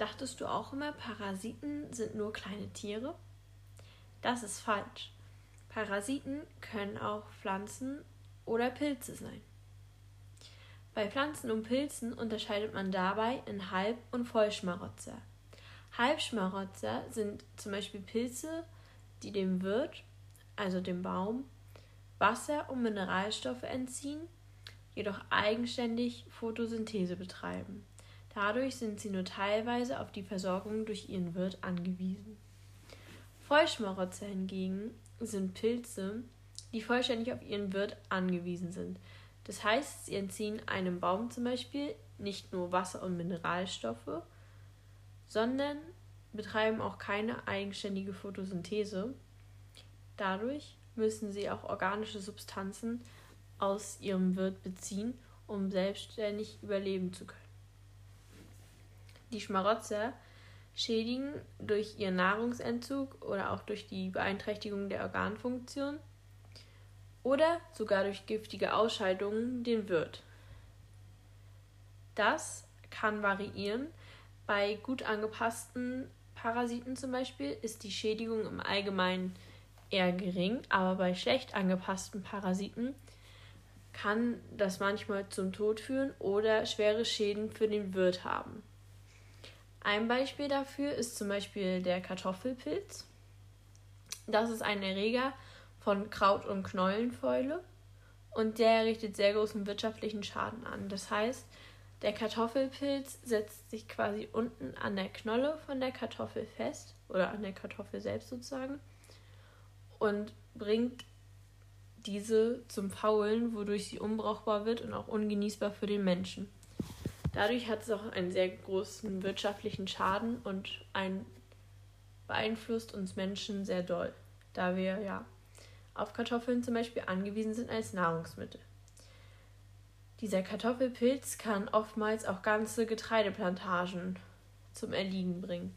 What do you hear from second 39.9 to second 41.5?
sie entziehen einem Baum zum